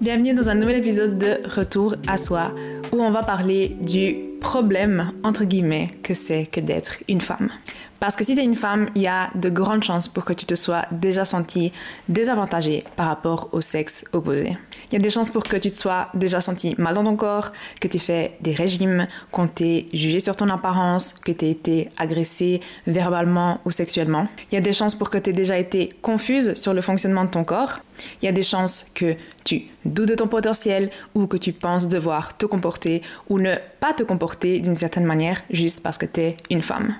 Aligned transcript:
Bienvenue 0.00 0.32
dans 0.32 0.48
un 0.48 0.54
nouvel 0.54 0.76
épisode 0.76 1.18
de 1.18 1.40
Retour 1.48 1.96
à 2.06 2.16
soi 2.16 2.54
où 2.92 3.02
on 3.02 3.10
va 3.10 3.24
parler 3.24 3.76
du 3.80 4.14
problème, 4.40 5.10
entre 5.24 5.42
guillemets, 5.42 5.90
que 6.04 6.14
c'est 6.14 6.46
que 6.46 6.60
d'être 6.60 6.98
une 7.08 7.20
femme. 7.20 7.50
Parce 8.00 8.16
que 8.16 8.24
si 8.24 8.34
tu 8.34 8.40
es 8.40 8.44
une 8.44 8.54
femme, 8.54 8.88
il 8.94 9.02
y 9.02 9.06
a 9.06 9.30
de 9.34 9.50
grandes 9.50 9.84
chances 9.84 10.08
pour 10.08 10.24
que 10.24 10.32
tu 10.32 10.46
te 10.46 10.54
sois 10.54 10.86
déjà 10.90 11.26
sentie 11.26 11.70
désavantagée 12.08 12.82
par 12.96 13.08
rapport 13.08 13.50
au 13.52 13.60
sexe 13.60 14.06
opposé. 14.14 14.56
Il 14.90 14.94
y 14.94 14.96
a 14.96 15.00
des 15.00 15.10
chances 15.10 15.30
pour 15.30 15.44
que 15.44 15.56
tu 15.58 15.70
te 15.70 15.76
sois 15.76 16.08
déjà 16.14 16.40
senti 16.40 16.74
mal 16.78 16.94
dans 16.94 17.04
ton 17.04 17.14
corps, 17.14 17.52
que 17.78 17.88
tu 17.88 17.98
fait 17.98 18.38
des 18.40 18.54
régimes, 18.54 19.06
qu'on 19.30 19.48
t'ait 19.48 19.86
jugé 19.92 20.18
sur 20.18 20.34
ton 20.34 20.48
apparence, 20.48 21.12
que 21.12 21.30
tu 21.30 21.44
été 21.44 21.90
agressée 21.98 22.60
verbalement 22.86 23.60
ou 23.66 23.70
sexuellement. 23.70 24.26
Il 24.50 24.54
y 24.54 24.58
a 24.58 24.62
des 24.62 24.72
chances 24.72 24.94
pour 24.94 25.10
que 25.10 25.18
tu 25.18 25.32
déjà 25.32 25.58
été 25.58 25.90
confuse 26.00 26.54
sur 26.54 26.72
le 26.72 26.80
fonctionnement 26.80 27.24
de 27.24 27.30
ton 27.30 27.44
corps. 27.44 27.80
Il 28.22 28.24
y 28.24 28.28
a 28.28 28.32
des 28.32 28.42
chances 28.42 28.90
que 28.94 29.14
tu 29.44 29.64
doutes 29.84 30.08
de 30.08 30.14
ton 30.14 30.26
potentiel 30.26 30.88
ou 31.14 31.26
que 31.26 31.36
tu 31.36 31.52
penses 31.52 31.88
devoir 31.88 32.36
te 32.38 32.46
comporter 32.46 33.02
ou 33.28 33.38
ne 33.38 33.56
pas 33.78 33.92
te 33.92 34.02
comporter 34.02 34.60
d'une 34.60 34.74
certaine 34.74 35.04
manière 35.04 35.42
juste 35.50 35.82
parce 35.82 35.98
que 35.98 36.06
tu 36.06 36.20
es 36.20 36.36
une 36.48 36.62
femme. 36.62 36.94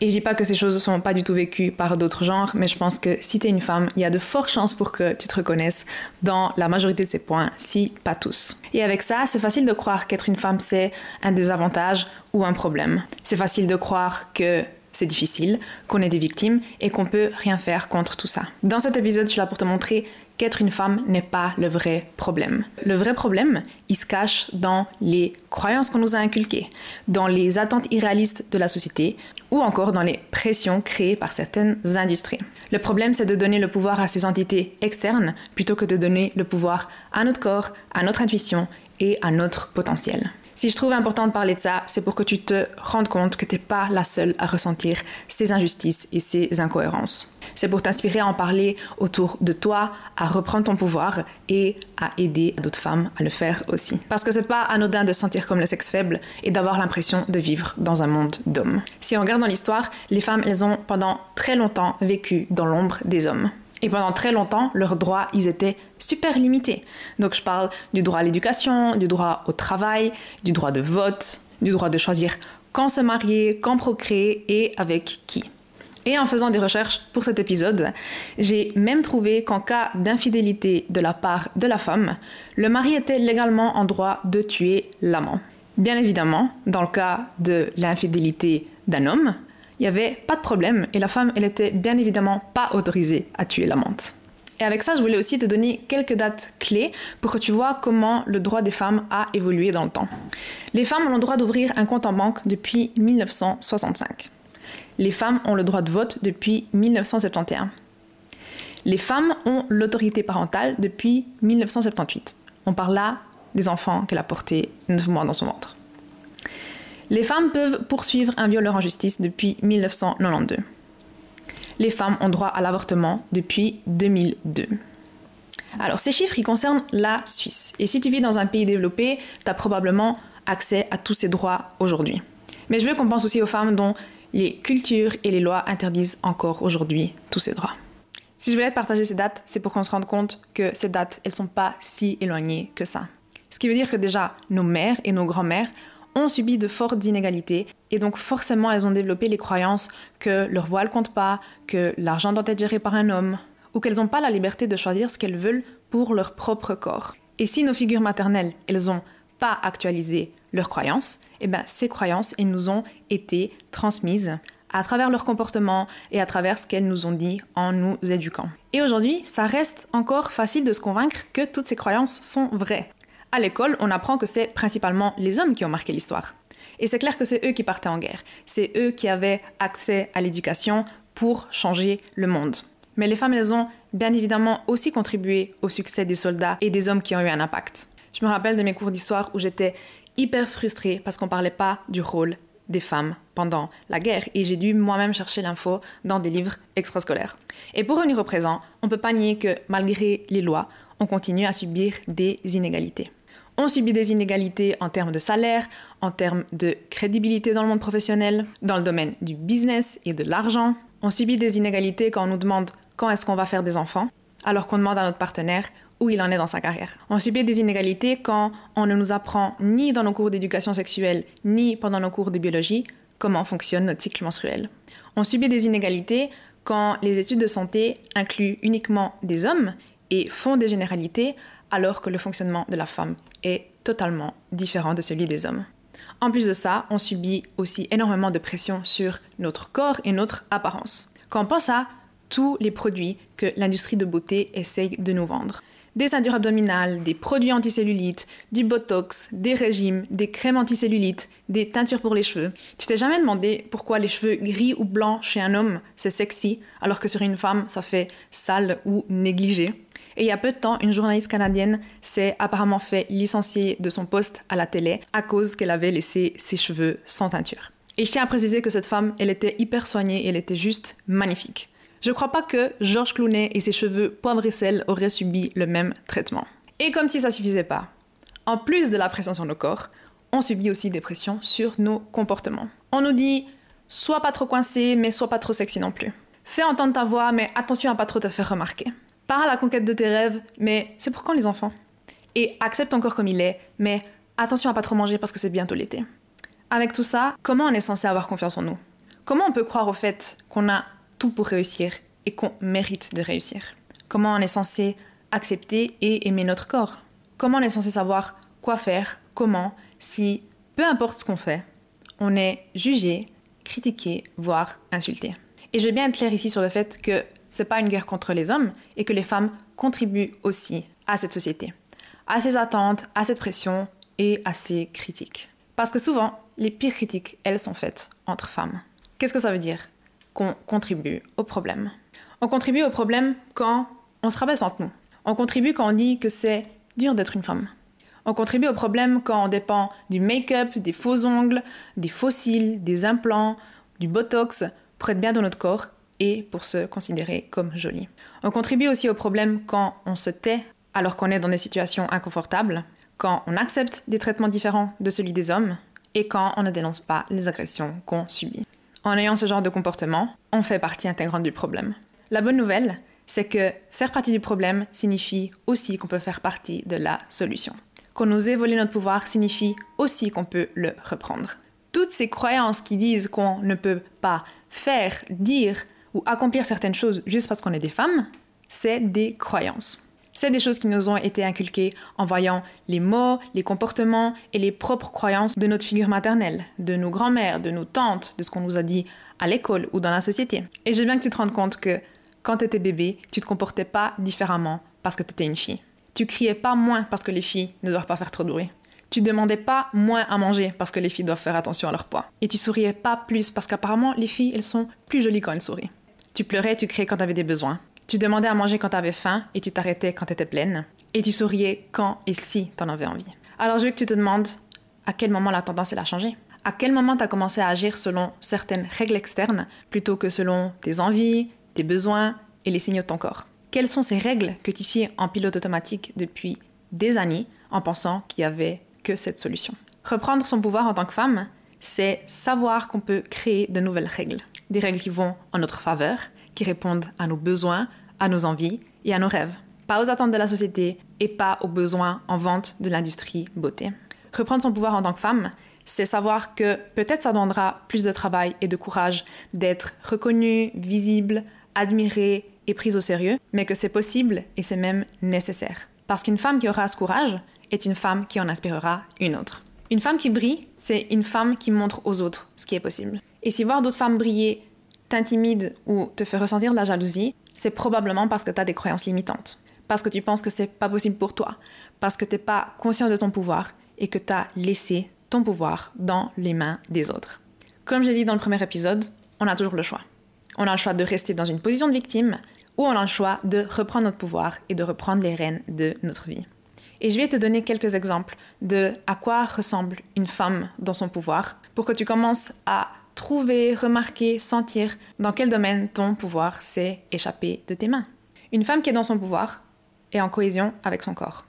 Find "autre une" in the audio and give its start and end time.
459.36-460.00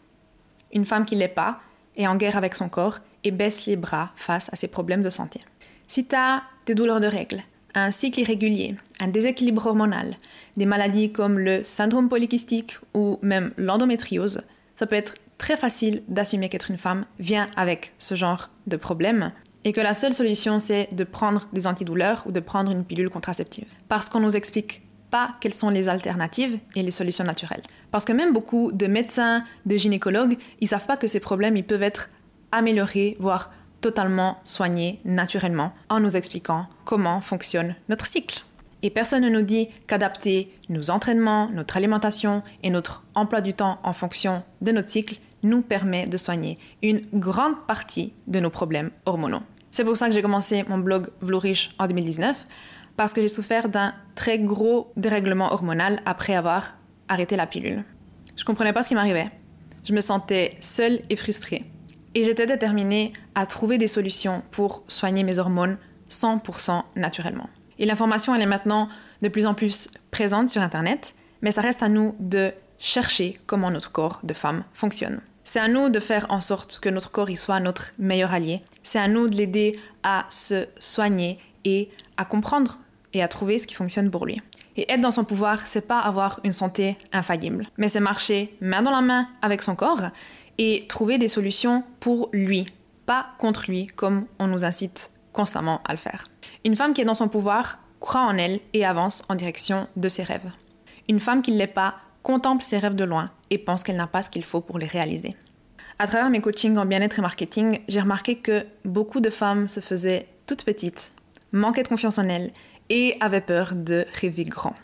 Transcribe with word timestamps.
Une 0.74 0.86
femme 0.86 1.06
qui 1.06 1.16
l'est 1.16 1.28
pas 1.28 1.60
est 1.96 2.08
en 2.08 2.16
guerre 2.16 2.38
avec 2.38 2.56
son 2.56 2.70
corps 2.70 3.00
et 3.24 3.32
baisse 3.32 3.68
les 3.68 3.76
bras 3.76 4.12
face 4.16 4.52
à 4.52 4.56
ses 4.56 4.70
problèmes 4.70 5.04
de 5.04 5.10
santé. 5.12 5.42
Si 5.88 6.08
tu 6.08 6.16
as 6.16 6.42
des 6.66 6.74
douleurs 6.74 7.02
de 7.02 7.08
règles, 7.08 7.44
un 7.76 7.92
cycle 7.92 8.22
irrégulier, 8.22 8.76
un 9.00 9.08
déséquilibre 9.08 9.68
hormonal, 9.68 10.18
des 10.56 10.66
maladies 10.66 11.12
comme 11.12 11.38
le 11.38 11.64
syndrome 11.64 12.10
polykystique 12.10 12.78
ou 12.94 13.20
même 13.22 13.54
l'endométriose, 13.58 14.42
ça 14.74 14.88
peut 14.88 14.96
être 14.96 15.16
très 15.38 15.58
facile 15.58 16.02
d'assumer 16.08 16.50
qu'être 16.50 16.72
une 16.72 16.78
femme 16.78 17.06
vient 17.20 17.46
avec 17.56 17.94
ce 17.98 18.16
genre 18.16 18.50
de 18.66 18.78
problème 18.78 19.32
et 19.64 19.74
que 19.74 19.82
la 19.82 19.94
seule 19.94 20.14
solution 20.14 20.60
c'est 20.60 20.90
de 20.94 21.04
prendre 21.04 21.48
des 21.54 21.68
antidouleurs 21.68 22.24
ou 22.26 22.32
de 22.32 22.40
prendre 22.40 22.72
une 22.72 22.84
pilule 22.84 23.10
contraceptive. 23.10 23.68
Parce 23.90 24.10
qu'on 24.10 24.20
nous 24.20 24.36
explique 24.36 24.82
pas 25.10 25.32
quelles 25.40 25.54
sont 25.54 25.70
les 25.70 25.90
alternatives 25.90 26.60
et 26.76 26.84
les 26.84 26.92
solutions 26.92 27.24
naturelles. 27.24 27.64
Parce 27.92 28.06
que 28.06 28.14
même 28.14 28.34
beaucoup 28.34 28.72
de 28.72 28.88
médecins, 28.88 29.44
de 29.66 29.78
gynécologues, 29.78 30.38
ils 30.60 30.68
savent 30.68 30.86
pas 30.86 30.98
que 30.98 31.08
ces 31.08 31.20
problèmes 31.20 31.58
ils 31.58 31.64
peuvent 31.64 31.84
être 31.84 32.10
améliorés, 32.52 33.16
voire 33.20 33.52
totalement 33.82 34.38
soignés 34.44 35.00
naturellement, 35.06 35.74
en 35.90 36.00
nous 36.00 36.16
expliquant 36.16 36.68
comment 36.84 37.22
fonctionne 37.22 37.76
notre 37.90 38.08
cycle. 38.08 38.44
Et 38.84 38.90
personne 38.90 39.24
ne 39.24 39.30
nous 39.30 39.42
dit 39.42 39.70
qu'adapter 39.88 40.52
nos 40.70 40.92
entraînements, 40.92 41.50
notre 41.50 41.78
alimentation 41.78 42.44
et 42.64 42.70
notre 42.70 43.04
emploi 43.16 43.42
du 43.42 43.54
temps 43.54 43.80
en 43.84 43.94
fonction 43.94 44.44
de 44.62 44.72
notre 44.72 44.90
cycle 44.90 45.18
nous 45.44 45.62
permet 45.62 46.08
de 46.08 46.18
soigner 46.18 46.58
une 46.82 47.02
grande 47.14 47.56
partie 47.68 48.14
de 48.28 48.40
nos 48.40 48.50
problèmes 48.50 48.92
hormonaux. 49.06 49.42
C'est 49.72 49.84
pour 49.84 49.98
ça 49.98 50.08
que 50.08 50.14
j'ai 50.14 50.22
commencé 50.22 50.64
mon 50.68 50.78
blog 50.78 51.10
Vlourish 51.22 51.72
en 51.78 51.88
2019, 51.88 52.46
parce 52.96 53.14
que 53.14 53.22
j'ai 53.22 53.28
souffert 53.28 53.70
d'un 53.70 53.94
très 54.16 54.40
gros 54.40 54.92
dérèglement 54.98 55.54
hormonal 55.54 56.02
après 56.06 56.36
avoir 56.36 56.76
arrêté 57.08 57.36
la 57.36 57.46
pilule. 57.46 57.84
Je 58.36 58.44
comprenais 58.44 58.74
pas 58.74 58.84
ce 58.84 58.90
qui 58.90 58.96
m'arrivait. 58.96 59.28
Je 59.84 59.94
me 59.94 60.02
sentais 60.02 60.58
seule 60.62 61.02
et 61.10 61.16
frustrée. 61.16 61.64
Et 62.16 62.24
j'étais 62.24 62.48
déterminée 62.48 63.14
à 63.36 63.46
trouver 63.46 63.78
des 63.78 63.88
solutions 63.88 64.42
pour 64.52 64.84
soigner 64.88 65.24
mes 65.24 65.38
hormones 65.38 65.78
100% 66.10 66.84
naturellement. 66.96 67.50
Et 67.80 67.86
l'information, 67.86 68.34
elle 68.34 68.42
est 68.42 68.48
maintenant 68.48 68.90
de 69.22 69.30
plus 69.30 69.46
en 69.46 69.54
plus 69.54 69.90
présente 70.12 70.50
sur 70.50 70.62
Internet, 70.62 71.14
mais 71.42 71.52
ça 71.52 71.62
reste 71.62 71.84
à 71.84 71.90
nous 71.90 72.16
de 72.20 72.52
chercher 72.80 73.40
comment 73.46 73.72
notre 73.72 73.92
corps 73.92 74.20
de 74.24 74.34
femme 74.34 74.64
fonctionne. 74.74 75.22
C'est 75.44 75.60
à 75.60 75.68
nous 75.68 75.90
de 75.90 76.00
faire 76.00 76.26
en 76.30 76.42
sorte 76.42 76.80
que 76.82 76.90
notre 76.90 77.12
corps 77.12 77.30
y 77.30 77.38
soit 77.38 77.60
notre 77.60 77.94
meilleur 77.98 78.34
allié. 78.34 78.62
C'est 78.84 79.00
à 79.00 79.08
nous 79.08 79.30
de 79.30 79.36
l'aider 79.38 79.80
à 80.04 80.26
se 80.30 80.68
soigner 80.78 81.40
et 81.64 81.90
à 82.18 82.26
comprendre 82.26 82.80
et 83.14 83.24
à 83.24 83.28
trouver 83.28 83.58
ce 83.58 83.66
qui 83.66 83.74
fonctionne 83.74 84.12
pour 84.12 84.26
lui. 84.26 84.42
Et 84.76 84.92
être 84.92 85.02
dans 85.02 85.12
son 85.12 85.26
pouvoir, 85.26 85.66
c'est 85.66 85.88
pas 85.88 86.00
avoir 86.00 86.40
une 86.44 86.52
santé 86.52 86.98
infaillible, 87.12 87.68
mais 87.78 87.90
c'est 87.90 88.00
marcher 88.00 88.56
main 88.62 88.84
dans 88.84 88.92
la 88.92 89.02
main 89.02 89.28
avec 89.42 89.62
son 89.62 89.76
corps 89.76 90.10
et 90.58 90.86
trouver 90.88 91.18
des 91.18 91.28
solutions 91.28 91.84
pour 92.00 92.30
lui, 92.34 92.72
pas 93.06 93.28
contre 93.40 93.66
lui 93.70 93.88
comme 93.88 94.26
on 94.40 94.48
nous 94.48 94.66
incite 94.66 95.12
constamment 95.34 95.82
à 95.86 95.94
le 95.94 95.98
faire. 95.98 96.28
Une 96.66 96.76
femme 96.76 96.94
qui 96.94 97.02
est 97.02 97.06
dans 97.06 97.16
son 97.16 97.30
pouvoir 97.30 97.80
croit 98.00 98.22
en 98.22 98.38
elle 98.38 98.60
et 98.74 98.86
avance 98.86 99.24
en 99.30 99.36
direction 99.36 99.88
de 99.96 100.10
ses 100.10 100.24
rêves. 100.24 100.52
Une 101.10 101.20
femme 101.20 101.42
qui 101.42 101.52
ne 101.52 101.58
l'est 101.58 101.68
pas 101.68 101.96
contemple 102.28 102.62
ses 102.62 102.78
rêves 102.78 102.96
de 102.96 103.06
loin 103.06 103.32
et 103.52 103.58
pense 103.58 103.84
qu'elle 103.84 103.96
n'a 103.96 104.06
pas 104.06 104.22
ce 104.22 104.30
qu'il 104.30 104.44
faut 104.44 104.60
pour 104.60 104.80
les 104.80 104.86
réaliser. 104.86 105.38
À 105.98 106.08
travers 106.08 106.30
mes 106.30 106.42
coachings 106.42 106.78
en 106.78 106.86
bien-être 106.86 107.20
et 107.20 107.22
marketing, 107.22 107.80
j'ai 107.88 108.02
remarqué 108.02 108.36
que 108.36 108.66
beaucoup 108.84 109.22
de 109.22 109.30
femmes 109.30 109.70
se 109.70 109.80
faisaient 109.80 110.28
toutes 110.46 110.66
petites, 110.66 111.14
manquaient 111.54 111.84
de 111.84 111.88
confiance 111.88 112.20
en 112.20 112.28
elles 112.28 112.52
et 112.90 113.16
avaient 113.22 113.40
peur 113.40 113.76
de 113.76 114.06
rêver 114.20 114.44
grand. 114.44 114.76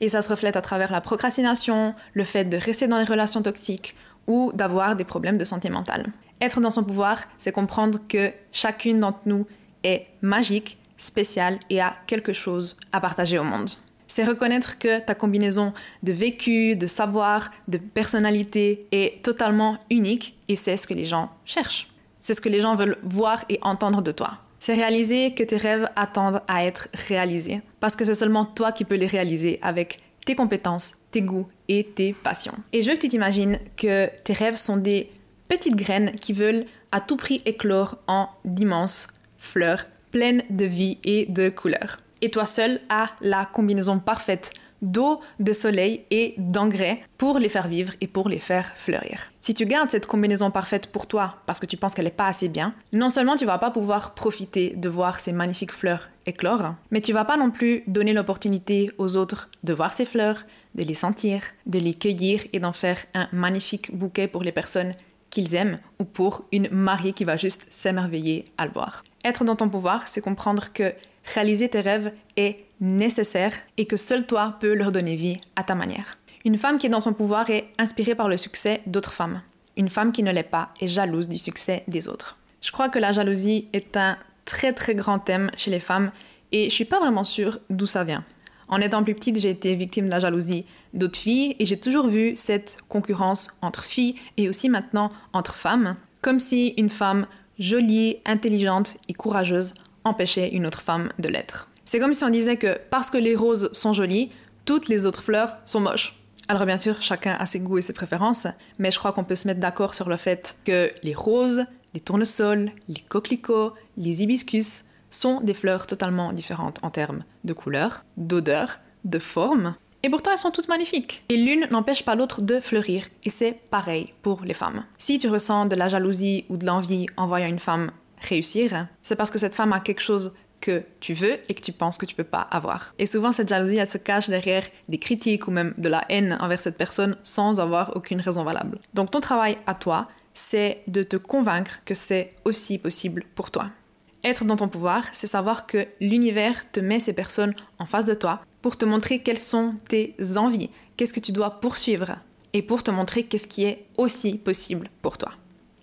Et 0.00 0.08
ça 0.08 0.22
se 0.22 0.28
reflète 0.28 0.54
à 0.54 0.60
travers 0.60 0.92
la 0.92 1.00
procrastination, 1.00 1.96
le 2.14 2.22
fait 2.22 2.44
de 2.44 2.56
rester 2.56 2.86
dans 2.86 2.98
des 2.98 3.10
relations 3.10 3.42
toxiques 3.42 3.96
ou 4.28 4.52
d'avoir 4.54 4.94
des 4.94 5.02
problèmes 5.02 5.38
de 5.38 5.44
santé 5.44 5.70
mentale. 5.70 6.06
Être 6.40 6.60
dans 6.60 6.70
son 6.70 6.84
pouvoir, 6.84 7.24
c'est 7.36 7.50
comprendre 7.50 7.98
que 8.08 8.30
chacune 8.52 9.00
d'entre 9.00 9.22
nous 9.26 9.44
est 9.82 10.04
magique, 10.20 10.78
spéciale 10.98 11.58
et 11.68 11.80
a 11.80 11.94
quelque 12.06 12.32
chose 12.32 12.76
à 12.92 13.00
partager 13.00 13.40
au 13.40 13.44
monde. 13.44 13.70
C'est 14.14 14.24
reconnaître 14.24 14.78
que 14.78 15.00
ta 15.00 15.14
combinaison 15.14 15.72
de 16.02 16.12
vécu, 16.12 16.76
de 16.76 16.86
savoir, 16.86 17.50
de 17.68 17.78
personnalité 17.78 18.86
est 18.92 19.24
totalement 19.24 19.78
unique 19.88 20.36
et 20.48 20.56
c'est 20.56 20.76
ce 20.76 20.86
que 20.86 20.92
les 20.92 21.06
gens 21.06 21.30
cherchent. 21.46 21.88
C'est 22.20 22.34
ce 22.34 22.42
que 22.42 22.50
les 22.50 22.60
gens 22.60 22.76
veulent 22.76 22.98
voir 23.02 23.42
et 23.48 23.58
entendre 23.62 24.02
de 24.02 24.12
toi. 24.12 24.32
C'est 24.60 24.74
réaliser 24.74 25.32
que 25.32 25.42
tes 25.42 25.56
rêves 25.56 25.88
attendent 25.96 26.42
à 26.46 26.66
être 26.66 26.88
réalisés 27.08 27.62
parce 27.80 27.96
que 27.96 28.04
c'est 28.04 28.14
seulement 28.14 28.44
toi 28.44 28.70
qui 28.70 28.84
peux 28.84 28.96
les 28.96 29.06
réaliser 29.06 29.58
avec 29.62 30.00
tes 30.26 30.34
compétences, 30.34 30.92
tes 31.10 31.22
goûts 31.22 31.48
et 31.68 31.82
tes 31.82 32.12
passions. 32.12 32.58
Et 32.74 32.82
je 32.82 32.90
veux 32.90 32.96
que 32.96 33.00
tu 33.00 33.08
t'imagines 33.08 33.58
que 33.78 34.10
tes 34.24 34.34
rêves 34.34 34.56
sont 34.56 34.76
des 34.76 35.10
petites 35.48 35.74
graines 35.74 36.16
qui 36.16 36.34
veulent 36.34 36.66
à 36.90 37.00
tout 37.00 37.16
prix 37.16 37.40
éclore 37.46 37.96
en 38.08 38.28
d'immenses 38.44 39.08
fleurs 39.38 39.86
pleines 40.10 40.42
de 40.50 40.66
vie 40.66 40.98
et 41.02 41.24
de 41.24 41.48
couleurs. 41.48 42.02
Et 42.22 42.30
toi 42.30 42.46
seul 42.46 42.80
as 42.88 43.10
la 43.20 43.44
combinaison 43.44 43.98
parfaite 43.98 44.52
d'eau, 44.80 45.20
de 45.38 45.52
soleil 45.52 46.04
et 46.10 46.34
d'engrais 46.38 47.02
pour 47.16 47.38
les 47.38 47.48
faire 47.48 47.68
vivre 47.68 47.92
et 48.00 48.08
pour 48.08 48.28
les 48.28 48.38
faire 48.38 48.72
fleurir. 48.76 49.30
Si 49.40 49.54
tu 49.54 49.64
gardes 49.64 49.90
cette 49.90 50.06
combinaison 50.06 50.50
parfaite 50.50 50.88
pour 50.88 51.06
toi 51.06 51.36
parce 51.46 51.60
que 51.60 51.66
tu 51.66 51.76
penses 51.76 51.94
qu'elle 51.94 52.04
n'est 52.04 52.10
pas 52.10 52.26
assez 52.26 52.48
bien, 52.48 52.74
non 52.92 53.08
seulement 53.08 53.36
tu 53.36 53.44
vas 53.44 53.58
pas 53.58 53.70
pouvoir 53.70 54.14
profiter 54.14 54.74
de 54.76 54.88
voir 54.88 55.20
ces 55.20 55.32
magnifiques 55.32 55.72
fleurs 55.72 56.10
éclore, 56.26 56.74
mais 56.90 57.00
tu 57.00 57.12
vas 57.12 57.24
pas 57.24 57.36
non 57.36 57.50
plus 57.50 57.82
donner 57.86 58.12
l'opportunité 58.12 58.90
aux 58.98 59.16
autres 59.16 59.48
de 59.64 59.72
voir 59.72 59.92
ces 59.92 60.04
fleurs, 60.04 60.44
de 60.74 60.84
les 60.84 60.94
sentir, 60.94 61.42
de 61.66 61.78
les 61.78 61.94
cueillir 61.94 62.42
et 62.52 62.60
d'en 62.60 62.72
faire 62.72 62.98
un 63.14 63.28
magnifique 63.32 63.96
bouquet 63.96 64.28
pour 64.28 64.42
les 64.42 64.52
personnes 64.52 64.94
qu'ils 65.30 65.54
aiment 65.54 65.78
ou 65.98 66.04
pour 66.04 66.44
une 66.52 66.68
mariée 66.70 67.12
qui 67.12 67.24
va 67.24 67.36
juste 67.36 67.66
s'émerveiller 67.70 68.44
à 68.58 68.66
le 68.66 68.72
voir. 68.72 69.02
Être 69.24 69.44
dans 69.44 69.56
ton 69.56 69.68
pouvoir, 69.68 70.08
c'est 70.08 70.20
comprendre 70.20 70.72
que 70.72 70.92
réaliser 71.24 71.68
tes 71.68 71.80
rêves 71.80 72.12
est 72.36 72.64
nécessaire 72.80 73.54
et 73.76 73.86
que 73.86 73.96
seul 73.96 74.26
toi 74.26 74.56
peux 74.60 74.74
leur 74.74 74.92
donner 74.92 75.16
vie 75.16 75.40
à 75.56 75.62
ta 75.62 75.74
manière. 75.74 76.18
Une 76.44 76.58
femme 76.58 76.78
qui 76.78 76.86
est 76.86 76.90
dans 76.90 77.00
son 77.00 77.14
pouvoir 77.14 77.50
est 77.50 77.68
inspirée 77.78 78.14
par 78.14 78.28
le 78.28 78.36
succès 78.36 78.82
d'autres 78.86 79.12
femmes. 79.12 79.42
Une 79.76 79.88
femme 79.88 80.12
qui 80.12 80.22
ne 80.22 80.32
l'est 80.32 80.42
pas 80.42 80.70
est 80.80 80.88
jalouse 80.88 81.28
du 81.28 81.38
succès 81.38 81.84
des 81.86 82.08
autres. 82.08 82.36
Je 82.60 82.72
crois 82.72 82.88
que 82.88 82.98
la 82.98 83.12
jalousie 83.12 83.68
est 83.72 83.96
un 83.96 84.18
très 84.44 84.72
très 84.72 84.94
grand 84.94 85.18
thème 85.18 85.50
chez 85.56 85.70
les 85.70 85.80
femmes 85.80 86.10
et 86.50 86.68
je 86.68 86.74
suis 86.74 86.84
pas 86.84 87.00
vraiment 87.00 87.24
sûre 87.24 87.60
d'où 87.70 87.86
ça 87.86 88.04
vient. 88.04 88.24
En 88.68 88.80
étant 88.80 89.04
plus 89.04 89.14
petite, 89.14 89.38
j'ai 89.38 89.50
été 89.50 89.74
victime 89.74 90.06
de 90.06 90.10
la 90.10 90.20
jalousie 90.20 90.64
d'autres 90.94 91.18
filles 91.18 91.56
et 91.58 91.64
j'ai 91.64 91.78
toujours 91.78 92.08
vu 92.08 92.34
cette 92.36 92.78
concurrence 92.88 93.48
entre 93.62 93.84
filles 93.84 94.16
et 94.36 94.48
aussi 94.48 94.68
maintenant 94.68 95.12
entre 95.32 95.54
femmes, 95.54 95.96
comme 96.20 96.40
si 96.40 96.68
une 96.76 96.90
femme 96.90 97.26
jolie, 97.58 98.18
intelligente 98.24 98.96
et 99.08 99.14
courageuse 99.14 99.74
empêchait 100.04 100.50
une 100.50 100.66
autre 100.66 100.82
femme 100.82 101.10
de 101.18 101.28
l'être. 101.28 101.68
C'est 101.84 101.98
comme 101.98 102.12
si 102.12 102.24
on 102.24 102.30
disait 102.30 102.56
que 102.56 102.78
parce 102.90 103.10
que 103.10 103.18
les 103.18 103.36
roses 103.36 103.70
sont 103.72 103.92
jolies, 103.92 104.30
toutes 104.64 104.88
les 104.88 105.06
autres 105.06 105.22
fleurs 105.22 105.56
sont 105.64 105.80
moches. 105.80 106.16
Alors 106.48 106.66
bien 106.66 106.78
sûr, 106.78 107.00
chacun 107.00 107.36
a 107.38 107.46
ses 107.46 107.60
goûts 107.60 107.78
et 107.78 107.82
ses 107.82 107.92
préférences, 107.92 108.46
mais 108.78 108.90
je 108.90 108.98
crois 108.98 109.12
qu'on 109.12 109.24
peut 109.24 109.34
se 109.34 109.46
mettre 109.48 109.60
d'accord 109.60 109.94
sur 109.94 110.08
le 110.08 110.16
fait 110.16 110.56
que 110.64 110.90
les 111.02 111.14
roses, 111.14 111.64
les 111.94 112.00
tournesols, 112.00 112.72
les 112.88 113.00
coquelicots, 113.08 113.72
les 113.96 114.22
hibiscus 114.22 114.86
sont 115.10 115.40
des 115.40 115.54
fleurs 115.54 115.86
totalement 115.86 116.32
différentes 116.32 116.78
en 116.82 116.90
termes 116.90 117.24
de 117.44 117.52
couleur, 117.52 118.04
d'odeur, 118.16 118.80
de 119.04 119.18
forme, 119.18 119.74
et 120.02 120.10
pourtant 120.10 120.32
elles 120.32 120.38
sont 120.38 120.50
toutes 120.50 120.68
magnifiques. 120.68 121.24
Et 121.28 121.36
l'une 121.36 121.66
n'empêche 121.70 122.04
pas 122.04 122.14
l'autre 122.14 122.42
de 122.42 122.60
fleurir, 122.60 123.04
et 123.24 123.30
c'est 123.30 123.52
pareil 123.70 124.12
pour 124.22 124.42
les 124.44 124.54
femmes. 124.54 124.84
Si 124.98 125.18
tu 125.18 125.28
ressens 125.28 125.66
de 125.66 125.76
la 125.76 125.88
jalousie 125.88 126.44
ou 126.48 126.56
de 126.56 126.66
l'envie 126.66 127.06
en 127.16 127.26
voyant 127.26 127.48
une 127.48 127.58
femme 127.58 127.92
réussir, 128.22 128.88
c'est 129.02 129.16
parce 129.16 129.30
que 129.30 129.38
cette 129.38 129.54
femme 129.54 129.72
a 129.72 129.80
quelque 129.80 130.02
chose 130.02 130.34
que 130.62 130.84
tu 131.00 131.12
veux 131.12 131.38
et 131.48 131.54
que 131.54 131.60
tu 131.60 131.72
penses 131.72 131.98
que 131.98 132.06
tu 132.06 132.14
peux 132.14 132.24
pas 132.24 132.40
avoir. 132.40 132.94
Et 132.98 133.06
souvent, 133.06 133.32
cette 133.32 133.48
jalousie, 133.48 133.76
elle 133.76 133.90
se 133.90 133.98
cache 133.98 134.30
derrière 134.30 134.64
des 134.88 134.98
critiques 134.98 135.48
ou 135.48 135.50
même 135.50 135.74
de 135.76 135.88
la 135.88 136.04
haine 136.08 136.38
envers 136.40 136.60
cette 136.60 136.78
personne 136.78 137.16
sans 137.22 137.60
avoir 137.60 137.96
aucune 137.96 138.20
raison 138.20 138.44
valable. 138.44 138.78
Donc, 138.94 139.10
ton 139.10 139.20
travail 139.20 139.58
à 139.66 139.74
toi, 139.74 140.08
c'est 140.32 140.82
de 140.86 141.02
te 141.02 141.16
convaincre 141.16 141.80
que 141.84 141.94
c'est 141.94 142.32
aussi 142.44 142.78
possible 142.78 143.24
pour 143.34 143.50
toi. 143.50 143.70
Être 144.24 144.44
dans 144.44 144.56
ton 144.56 144.68
pouvoir, 144.68 145.04
c'est 145.12 145.26
savoir 145.26 145.66
que 145.66 145.86
l'univers 146.00 146.70
te 146.70 146.78
met 146.78 147.00
ces 147.00 147.12
personnes 147.12 147.54
en 147.78 147.86
face 147.86 148.04
de 148.04 148.14
toi 148.14 148.40
pour 148.62 148.78
te 148.78 148.84
montrer 148.84 149.18
quelles 149.18 149.38
sont 149.38 149.74
tes 149.88 150.14
envies, 150.36 150.70
qu'est-ce 150.96 151.12
que 151.12 151.20
tu 151.20 151.32
dois 151.32 151.60
poursuivre, 151.60 152.16
et 152.52 152.62
pour 152.62 152.84
te 152.84 152.92
montrer 152.92 153.24
qu'est-ce 153.24 153.48
qui 153.48 153.64
est 153.64 153.84
aussi 153.96 154.38
possible 154.38 154.88
pour 155.02 155.18
toi. 155.18 155.32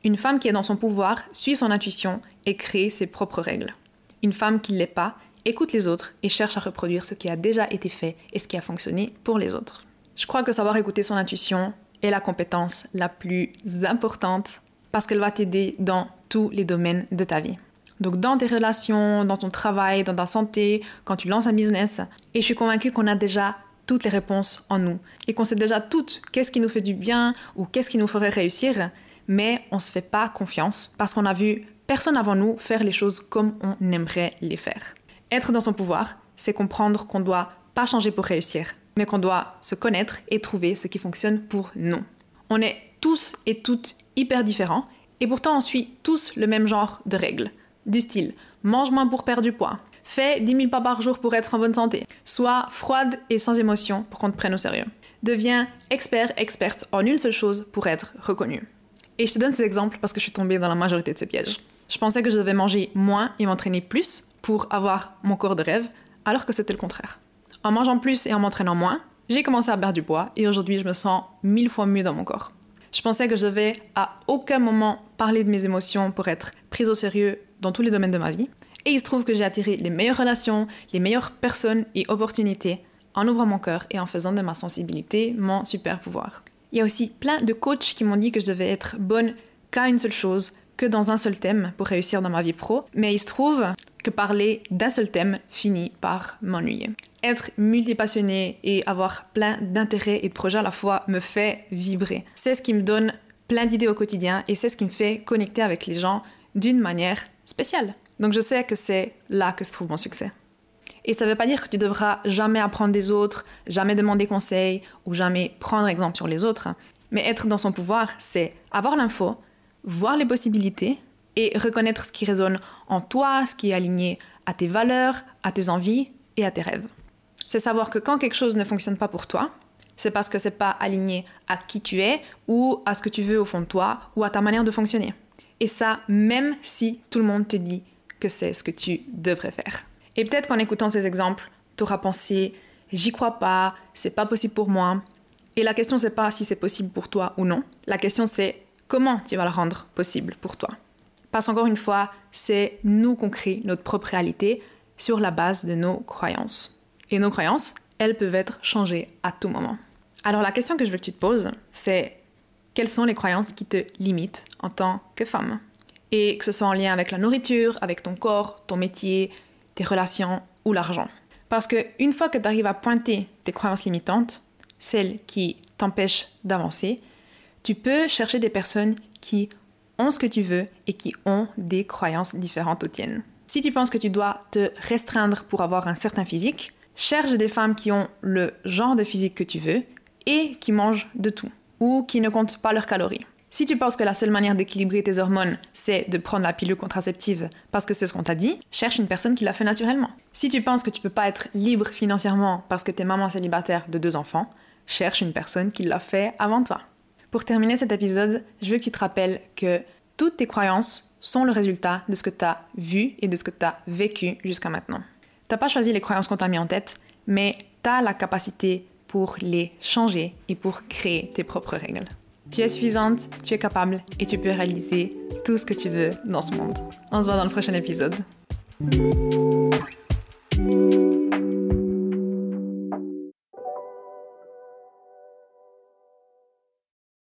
Une 0.06 0.18
femme 0.18 0.40
qui 0.40 0.48
est 0.48 0.54
dans 0.54 0.64
son 0.64 0.78
pouvoir 0.78 1.24
suit 1.34 1.56
son 1.56 1.72
intuition 1.72 2.22
et 2.46 2.56
crée 2.56 2.90
ses 2.90 3.08
propres 3.08 3.42
règles. 3.42 3.76
Une 4.24 4.34
femme 4.34 4.62
qui 4.62 4.74
ne 4.74 4.78
l'est 4.78 4.88
pas 4.88 5.16
écoute 5.46 5.74
les 5.74 5.88
autres 5.88 6.16
et 6.24 6.30
cherche 6.30 6.58
à 6.58 6.62
reproduire 6.62 7.06
ce 7.06 7.16
qui 7.16 7.30
a 7.30 7.36
déjà 7.36 7.68
été 7.70 7.90
fait 7.90 8.16
et 8.32 8.40
ce 8.40 8.48
qui 8.48 8.58
a 8.58 8.62
fonctionné 8.62 9.14
pour 9.24 9.38
les 9.38 9.54
autres. 9.54 9.84
Je 10.16 10.26
crois 10.26 10.44
que 10.44 10.52
savoir 10.52 10.78
écouter 10.78 11.04
son 11.04 11.16
intuition 11.16 11.74
est 12.02 12.12
la 12.12 12.22
compétence 12.22 12.88
la 12.94 13.10
plus 13.10 13.52
importante 13.84 14.62
parce 14.92 15.06
qu'elle 15.06 15.20
va 15.20 15.32
t'aider 15.32 15.76
dans 15.80 16.08
tous 16.30 16.50
les 16.50 16.66
domaines 16.66 17.06
de 17.12 17.24
ta 17.24 17.40
vie. 17.40 17.58
Donc 18.00 18.20
dans 18.20 18.38
tes 18.38 18.48
relations, 18.48 19.26
dans 19.26 19.38
ton 19.38 19.50
travail, 19.50 20.04
dans 20.04 20.16
ta 20.16 20.26
santé, 20.26 20.82
quand 21.04 21.18
tu 21.18 21.28
lances 21.28 21.48
un 21.48 21.54
business. 21.54 22.02
Et 22.34 22.42
je 22.42 22.46
suis 22.46 22.56
convaincue 22.56 22.92
qu'on 22.92 23.08
a 23.08 23.16
déjà 23.16 23.58
toutes 23.86 24.04
les 24.04 24.10
réponses 24.10 24.66
en 24.70 24.80
nous 24.80 25.00
et 25.28 25.34
qu'on 25.34 25.44
sait 25.44 25.56
déjà 25.56 25.82
toutes 25.82 26.22
qu'est-ce 26.32 26.52
qui 26.52 26.60
nous 26.60 26.70
fait 26.70 26.82
du 26.82 26.94
bien 26.94 27.34
ou 27.56 27.66
qu'est-ce 27.66 27.90
qui 27.90 27.98
nous 27.98 28.08
ferait 28.08 28.30
réussir 28.30 28.92
mais 29.30 29.64
on 29.72 29.78
se 29.78 29.92
fait 29.92 30.02
pas 30.02 30.28
confiance 30.28 30.94
parce 30.98 31.14
qu'on 31.14 31.28
a 31.28 31.34
vu 31.34 31.68
personne 31.86 32.18
avant 32.18 32.36
nous 32.36 32.58
faire 32.58 32.84
les 32.84 32.92
choses 32.92 33.20
comme 33.20 33.54
on 33.62 33.92
aimerait 33.92 34.34
les 34.42 34.58
faire. 34.58 34.96
Être 35.32 35.52
dans 35.52 35.62
son 35.62 35.72
pouvoir, 35.72 36.18
c'est 36.36 36.52
comprendre 36.52 37.06
qu'on 37.06 37.20
doit 37.20 37.52
pas 37.76 37.86
changer 37.86 38.10
pour 38.10 38.26
réussir, 38.26 38.74
mais 38.98 39.06
qu'on 39.06 39.20
doit 39.20 39.56
se 39.62 39.76
connaître 39.76 40.20
et 40.30 40.42
trouver 40.42 40.74
ce 40.74 40.88
qui 40.88 40.98
fonctionne 40.98 41.42
pour 41.42 41.70
nous. 41.76 42.02
On 42.50 42.60
est 42.60 42.76
tous 43.02 43.36
et 43.46 43.62
toutes 43.62 43.96
hyper 44.16 44.44
différents 44.44 44.86
et 45.20 45.28
pourtant 45.28 45.56
on 45.56 45.62
suit 45.62 45.94
tous 46.02 46.36
le 46.36 46.48
même 46.48 46.68
genre 46.68 47.00
de 47.06 47.16
règles. 47.16 47.52
Du 47.86 48.02
style, 48.02 48.34
mange 48.64 48.90
moins 48.90 49.08
pour 49.08 49.24
perdre 49.24 49.44
du 49.44 49.54
poids, 49.54 49.78
fais 50.04 50.40
10 50.40 50.56
000 50.56 50.68
pas 50.70 50.82
par 50.82 51.04
jour 51.04 51.20
pour 51.20 51.36
être 51.36 51.54
en 51.54 51.60
bonne 51.60 51.76
santé, 51.76 52.08
sois 52.26 52.66
froide 52.72 53.20
et 53.30 53.38
sans 53.38 53.60
émotion 53.60 54.06
pour 54.10 54.20
qu'on 54.20 54.32
te 54.32 54.38
prenne 54.38 54.56
au 54.56 54.58
sérieux. 54.58 54.86
Deviens 55.22 55.68
expert, 55.92 56.34
experte 56.38 56.86
en 56.92 57.06
une 57.06 57.18
seule 57.18 57.32
chose 57.32 57.70
pour 57.72 57.86
être 57.86 58.14
reconnu. 58.22 58.68
Et 59.20 59.28
je 59.28 59.34
te 59.34 59.40
donne 59.40 59.54
ces 59.54 59.64
exemples 59.64 59.98
parce 60.00 60.14
que 60.14 60.20
je 60.20 60.24
suis 60.24 60.32
tombée 60.32 60.60
dans 60.60 60.70
la 60.70 60.76
majorité 60.76 61.14
de 61.14 61.20
ces 61.20 61.28
pièges. 61.28 61.58
Je 61.90 61.98
pensais 61.98 62.24
que 62.24 62.32
je 62.32 62.38
devais 62.38 62.54
manger 62.54 62.90
moins 62.96 63.34
et 63.38 63.46
m'entraîner 63.46 63.82
plus 63.82 64.30
pour 64.42 64.68
avoir 64.70 65.14
mon 65.24 65.36
corps 65.36 65.58
de 65.58 65.64
rêve, 65.64 65.90
alors 66.24 66.46
que 66.46 66.54
c'était 66.54 66.72
le 66.72 66.80
contraire. 66.80 67.20
En 67.66 67.72
mangeant 67.74 68.00
plus 68.00 68.26
et 68.26 68.34
en 68.34 68.40
m'entraînant 68.40 68.76
moins, 68.76 69.02
j'ai 69.28 69.44
commencé 69.44 69.70
à 69.70 69.78
perdre 69.78 69.94
du 69.94 70.04
poids 70.04 70.32
et 70.38 70.48
aujourd'hui 70.48 70.80
je 70.80 70.86
me 70.86 70.94
sens 70.94 71.24
mille 71.44 71.70
fois 71.70 71.86
mieux 71.86 72.02
dans 72.02 72.14
mon 72.14 72.24
corps. 72.24 72.54
Je 72.94 73.02
pensais 73.02 73.28
que 73.28 73.36
je 73.36 73.46
devais 73.46 73.74
à 73.96 74.20
aucun 74.28 74.60
moment 74.60 75.04
parler 75.18 75.44
de 75.44 75.50
mes 75.50 75.66
émotions 75.66 76.12
pour 76.12 76.30
être 76.30 76.52
prise 76.70 76.88
au 76.88 76.96
sérieux 76.96 77.40
dans 77.60 77.74
tous 77.74 77.82
les 77.82 77.92
domaines 77.92 78.12
de 78.12 78.18
ma 78.18 78.32
vie. 78.32 78.50
Et 78.86 78.92
il 78.92 79.00
se 79.00 79.04
trouve 79.04 79.26
que 79.26 79.34
j'ai 79.34 79.44
attiré 79.44 79.76
les 79.76 79.90
meilleures 79.90 80.18
relations, 80.18 80.68
les 80.94 81.00
meilleures 81.00 81.32
personnes 81.32 81.86
et 81.94 82.06
opportunités 82.08 82.80
en 83.14 83.28
ouvrant 83.28 83.46
mon 83.46 83.60
cœur 83.60 83.86
et 83.92 84.00
en 84.00 84.06
faisant 84.06 84.32
de 84.32 84.42
ma 84.42 84.54
sensibilité 84.54 85.36
mon 85.38 85.66
super 85.66 86.00
pouvoir. 86.00 86.44
Il 86.72 86.78
y 86.78 86.82
a 86.82 86.86
aussi 86.86 87.08
plein 87.08 87.42
de 87.42 87.54
coachs 87.54 87.80
qui 87.96 88.04
m'ont 88.04 88.18
dit 88.18 88.32
que 88.32 88.40
je 88.40 88.48
devais 88.48 88.70
être 88.70 88.98
bonne 89.00 89.34
qu'à 89.72 89.90
une 89.90 90.00
seule 90.00 90.12
chose, 90.12 90.54
que 90.78 90.86
dans 90.86 91.12
un 91.12 91.18
seul 91.18 91.38
thème 91.38 91.74
pour 91.78 91.88
réussir 91.88 92.22
dans 92.22 92.30
ma 92.30 92.42
vie 92.42 92.54
pro, 92.54 92.86
mais 92.94 93.14
il 93.14 93.20
se 93.20 93.26
trouve 93.26 93.66
que 94.04 94.10
parler 94.10 94.64
d'un 94.72 94.90
seul 94.90 95.12
thème 95.12 95.40
finit 95.50 95.92
par 96.00 96.38
m'ennuyer. 96.42 96.92
Être 97.22 97.52
multipassionné 97.58 98.60
et 98.64 98.86
avoir 98.86 99.26
plein 99.34 99.58
d'intérêts 99.62 100.22
et 100.24 100.30
de 100.30 100.34
projets 100.34 100.60
à 100.60 100.64
la 100.64 100.72
fois 100.72 101.04
me 101.08 101.20
fait 101.20 101.66
vibrer. 101.72 102.24
C'est 102.36 102.54
ce 102.54 102.62
qui 102.62 102.74
me 102.74 102.82
donne 102.82 103.14
plein 103.50 103.66
d'idées 103.66 103.88
au 103.88 103.94
quotidien 103.94 104.44
et 104.48 104.56
c'est 104.56 104.70
ce 104.70 104.78
qui 104.78 104.86
me 104.86 104.90
fait 104.90 105.20
connecter 105.20 105.62
avec 105.62 105.86
les 105.86 105.96
gens 105.96 106.24
d'une 106.56 106.80
manière 106.80 107.22
spéciale. 107.46 107.94
Donc 108.20 108.32
je 108.32 108.40
sais 108.40 108.64
que 108.64 108.76
c'est 108.76 109.14
là 109.30 109.52
que 109.52 109.66
se 109.66 109.72
trouve 109.72 109.90
mon 109.90 109.98
succès. 109.98 110.32
Et 111.10 111.14
ça 111.14 111.26
ne 111.26 111.32
veut 111.32 111.36
pas 111.36 111.48
dire 111.48 111.64
que 111.64 111.70
tu 111.70 111.80
devras 111.80 112.20
jamais 112.24 112.60
apprendre 112.60 112.94
des 112.94 113.10
autres, 113.10 113.44
jamais 113.66 113.96
demander 113.96 114.28
conseil 114.28 114.84
ou 115.08 115.16
jamais 115.16 115.56
prendre 115.60 115.88
exemple 115.88 116.16
sur 116.16 116.28
les 116.28 116.44
autres. 116.46 116.70
Mais 117.10 117.28
être 117.28 117.48
dans 117.48 117.58
son 117.58 117.72
pouvoir, 117.72 118.12
c'est 118.20 118.54
avoir 118.70 118.96
l'info, 118.96 119.36
voir 119.84 120.18
les 120.18 120.28
possibilités 120.28 121.00
et 121.36 121.58
reconnaître 121.58 122.06
ce 122.06 122.12
qui 122.12 122.26
résonne 122.26 122.60
en 122.90 123.02
toi, 123.02 123.48
ce 123.48 123.56
qui 123.56 123.72
est 123.72 123.74
aligné 123.74 124.20
à 124.46 124.54
tes 124.54 124.68
valeurs, 124.68 125.16
à 125.42 125.52
tes 125.52 125.70
envies 125.70 126.12
et 126.38 126.46
à 126.46 126.52
tes 126.52 126.62
rêves. 126.62 126.88
C'est 127.48 127.60
savoir 127.60 127.90
que 127.90 127.98
quand 127.98 128.20
quelque 128.20 128.36
chose 128.36 128.56
ne 128.56 128.64
fonctionne 128.64 128.98
pas 128.98 129.08
pour 129.08 129.26
toi, 129.26 129.50
c'est 129.98 130.12
parce 130.12 130.30
que 130.30 130.38
c'est 130.38 130.60
pas 130.60 130.70
aligné 130.70 131.26
à 131.48 131.58
qui 131.58 131.82
tu 131.82 132.04
es 132.04 132.22
ou 132.48 132.84
à 132.86 132.94
ce 132.94 133.02
que 133.02 133.10
tu 133.10 133.24
veux 133.24 133.42
au 133.42 133.46
fond 133.46 133.62
de 133.62 133.66
toi 133.66 134.00
ou 134.16 134.24
à 134.24 134.30
ta 134.30 134.42
manière 134.42 134.64
de 134.64 134.70
fonctionner. 134.70 135.16
Et 135.60 135.68
ça, 135.68 136.02
même 136.08 136.56
si 136.62 137.02
tout 137.10 137.18
le 137.18 137.26
monde 137.26 137.48
te 137.48 137.56
dit 137.56 137.82
que 138.20 138.30
c'est 138.30 138.54
ce 138.54 138.62
que 138.62 138.70
tu 138.70 139.02
devrais 139.12 139.52
faire. 139.52 139.86
Et 140.20 140.26
peut-être 140.26 140.50
qu'en 140.50 140.58
écoutant 140.58 140.90
ces 140.90 141.08
exemples, 141.08 141.50
tu 141.78 141.84
auras 141.84 141.98
pensé 141.98 142.54
j'y 142.92 143.14
crois 143.14 143.40
pas, 143.40 143.72
c'est 143.94 144.14
pas 144.14 144.26
possible 144.26 144.54
pour 144.54 144.68
moi. 144.68 145.02
Et 145.56 145.64
la 145.64 145.74
question 145.74 145.98
c'est 145.98 146.14
pas 146.14 146.30
si 146.30 146.44
c'est 146.44 146.58
possible 146.58 146.90
pour 146.90 147.08
toi 147.08 147.34
ou 147.38 147.46
non. 147.46 147.64
La 147.88 147.98
question 147.98 148.28
c'est 148.28 148.62
comment 148.90 149.22
tu 149.26 149.38
vas 149.38 149.46
le 149.46 149.50
rendre 149.50 149.88
possible 149.96 150.36
pour 150.42 150.58
toi. 150.58 150.68
Parce 151.32 151.46
qu'encore 151.46 151.68
une 151.68 151.78
fois, 151.78 152.12
c'est 152.32 152.80
nous 152.84 153.16
qu'on 153.16 153.30
crée 153.30 153.62
notre 153.64 153.82
propre 153.82 154.08
réalité 154.08 154.62
sur 154.98 155.22
la 155.22 155.32
base 155.32 155.64
de 155.64 155.74
nos 155.74 156.00
croyances. 156.00 156.86
Et 157.12 157.20
nos 157.20 157.30
croyances, 157.30 157.74
elles 157.98 158.18
peuvent 158.18 158.36
être 158.36 158.60
changées 158.62 159.08
à 159.24 159.32
tout 159.32 159.48
moment. 159.48 159.78
Alors 160.26 160.42
la 160.42 160.52
question 160.52 160.76
que 160.76 160.84
je 160.84 160.92
veux 160.92 160.98
que 160.98 161.04
tu 161.04 161.14
te 161.14 161.20
poses, 161.20 161.50
c'est 161.70 162.18
quelles 162.74 162.90
sont 162.90 163.06
les 163.06 163.16
croyances 163.16 163.54
qui 163.54 163.66
te 163.66 163.86
limitent 164.00 164.44
en 164.60 164.70
tant 164.70 165.02
que 165.16 165.24
femme? 165.24 165.62
Et 166.12 166.38
que 166.38 166.44
ce 166.44 166.52
soit 166.52 166.68
en 166.68 166.74
lien 166.74 166.92
avec 166.92 167.10
la 167.10 167.20
nourriture, 167.20 167.78
avec 167.82 168.04
ton 168.04 168.16
corps, 168.16 168.66
ton 168.66 168.76
métier, 168.76 169.32
relations 169.84 170.42
ou 170.66 170.74
l'argent. 170.74 171.08
Parce 171.50 171.68
que 171.68 171.86
une 172.00 172.14
fois 172.14 172.30
que 172.30 172.38
tu 172.38 172.48
arrives 172.48 172.68
à 172.68 172.74
pointer 172.74 173.28
tes 173.44 173.52
croyances 173.52 173.86
limitantes, 173.86 174.44
celles 174.80 175.20
qui 175.26 175.58
t'empêchent 175.78 176.28
d'avancer, 176.44 177.02
tu 177.64 177.76
peux 177.76 178.08
chercher 178.08 178.40
des 178.40 178.50
personnes 178.50 178.96
qui 179.20 179.50
ont 179.98 180.12
ce 180.12 180.20
que 180.20 180.28
tu 180.28 180.42
veux 180.42 180.68
et 180.88 180.94
qui 180.94 181.14
ont 181.26 181.48
des 181.58 181.86
croyances 181.86 182.36
différentes 182.36 182.84
aux 182.84 182.88
tiennes. 182.88 183.24
Si 183.48 183.62
tu 183.62 183.72
penses 183.72 183.90
que 183.90 183.98
tu 183.98 184.10
dois 184.10 184.40
te 184.52 184.70
restreindre 184.88 185.44
pour 185.44 185.62
avoir 185.62 185.88
un 185.88 185.96
certain 185.96 186.24
physique, 186.24 186.72
cherche 186.96 187.32
des 187.32 187.48
femmes 187.48 187.76
qui 187.76 187.92
ont 187.92 188.08
le 188.22 188.54
genre 188.64 188.96
de 188.96 189.04
physique 189.04 189.36
que 189.36 189.44
tu 189.44 189.60
veux 189.60 189.84
et 190.26 190.56
qui 190.60 190.72
mangent 190.72 191.10
de 191.16 191.30
tout 191.30 191.52
ou 191.80 192.04
qui 192.04 192.22
ne 192.22 192.30
comptent 192.30 192.60
pas 192.60 192.74
leurs 192.74 192.86
calories. 192.86 193.26
Si 193.52 193.66
tu 193.66 193.78
penses 193.78 193.98
que 193.98 194.04
la 194.04 194.14
seule 194.14 194.30
manière 194.30 194.54
d'équilibrer 194.54 195.02
tes 195.02 195.18
hormones, 195.18 195.58
c'est 195.74 196.08
de 196.08 196.20
prendre 196.20 196.44
la 196.44 196.54
pilule 196.54 196.76
contraceptive 196.76 197.50
parce 197.72 197.86
que 197.86 197.96
c'est 197.96 198.06
ce 198.06 198.14
qu'on 198.14 198.24
t'a 198.24 198.36
dit, 198.36 198.60
cherche 198.72 199.00
une 199.00 199.08
personne 199.08 199.36
qui 199.36 199.44
l'a 199.44 199.54
fait 199.54 199.64
naturellement. 199.64 200.12
Si 200.34 200.50
tu 200.50 200.62
penses 200.62 200.84
que 200.84 200.92
tu 200.92 201.02
peux 201.02 201.10
pas 201.10 201.28
être 201.28 201.48
libre 201.56 201.88
financièrement 201.88 202.64
parce 202.70 202.84
que 202.84 202.92
t'es 202.92 203.06
maman 203.06 203.28
célibataire 203.28 203.86
de 203.88 203.98
deux 203.98 204.16
enfants, 204.16 204.50
cherche 204.86 205.22
une 205.22 205.34
personne 205.34 205.72
qui 205.72 205.84
l'a 205.84 206.00
fait 206.00 206.34
avant 206.38 206.64
toi. 206.64 206.82
Pour 207.32 207.44
terminer 207.44 207.76
cet 207.76 207.92
épisode, 207.92 208.44
je 208.62 208.70
veux 208.70 208.78
que 208.78 208.84
tu 208.84 208.92
te 208.92 209.00
rappelles 209.00 209.42
que 209.56 209.80
toutes 210.16 210.38
tes 210.38 210.48
croyances 210.48 211.16
sont 211.20 211.44
le 211.44 211.52
résultat 211.52 212.04
de 212.08 212.16
ce 212.16 212.24
que 212.24 212.30
tu 212.30 212.46
as 212.46 212.62
vu 212.78 213.14
et 213.20 213.28
de 213.28 213.36
ce 213.36 213.44
que 213.44 213.52
tu 213.52 213.66
as 213.66 213.78
vécu 213.88 214.38
jusqu'à 214.44 214.70
maintenant. 214.70 215.02
T'as 215.48 215.58
pas 215.58 215.68
choisi 215.68 215.92
les 215.92 216.02
croyances 216.02 216.28
qu'on 216.28 216.38
t'a 216.38 216.48
mis 216.48 216.60
en 216.60 216.68
tête, 216.68 217.00
mais 217.26 217.56
tu 217.84 217.90
as 217.90 218.02
la 218.02 218.14
capacité 218.14 218.86
pour 219.08 219.36
les 219.42 219.72
changer 219.82 220.36
et 220.48 220.56
pour 220.56 220.88
créer 220.88 221.32
tes 221.34 221.44
propres 221.44 221.78
règles. 221.78 222.06
Tu 222.52 222.62
es 222.62 222.68
suffisante, 222.68 223.30
tu 223.44 223.54
es 223.54 223.58
capable 223.58 224.02
et 224.20 224.26
tu 224.26 224.38
peux 224.38 224.50
réaliser 224.50 225.16
tout 225.46 225.58
ce 225.58 225.66
que 225.66 225.74
tu 225.74 225.90
veux 225.90 226.12
dans 226.26 226.42
ce 226.42 226.54
monde. 226.54 226.78
On 227.12 227.22
se 227.22 227.28
voit 227.28 227.38
dans 227.38 227.44
le 227.44 227.50
prochain 227.50 227.74
épisode. 227.74 228.16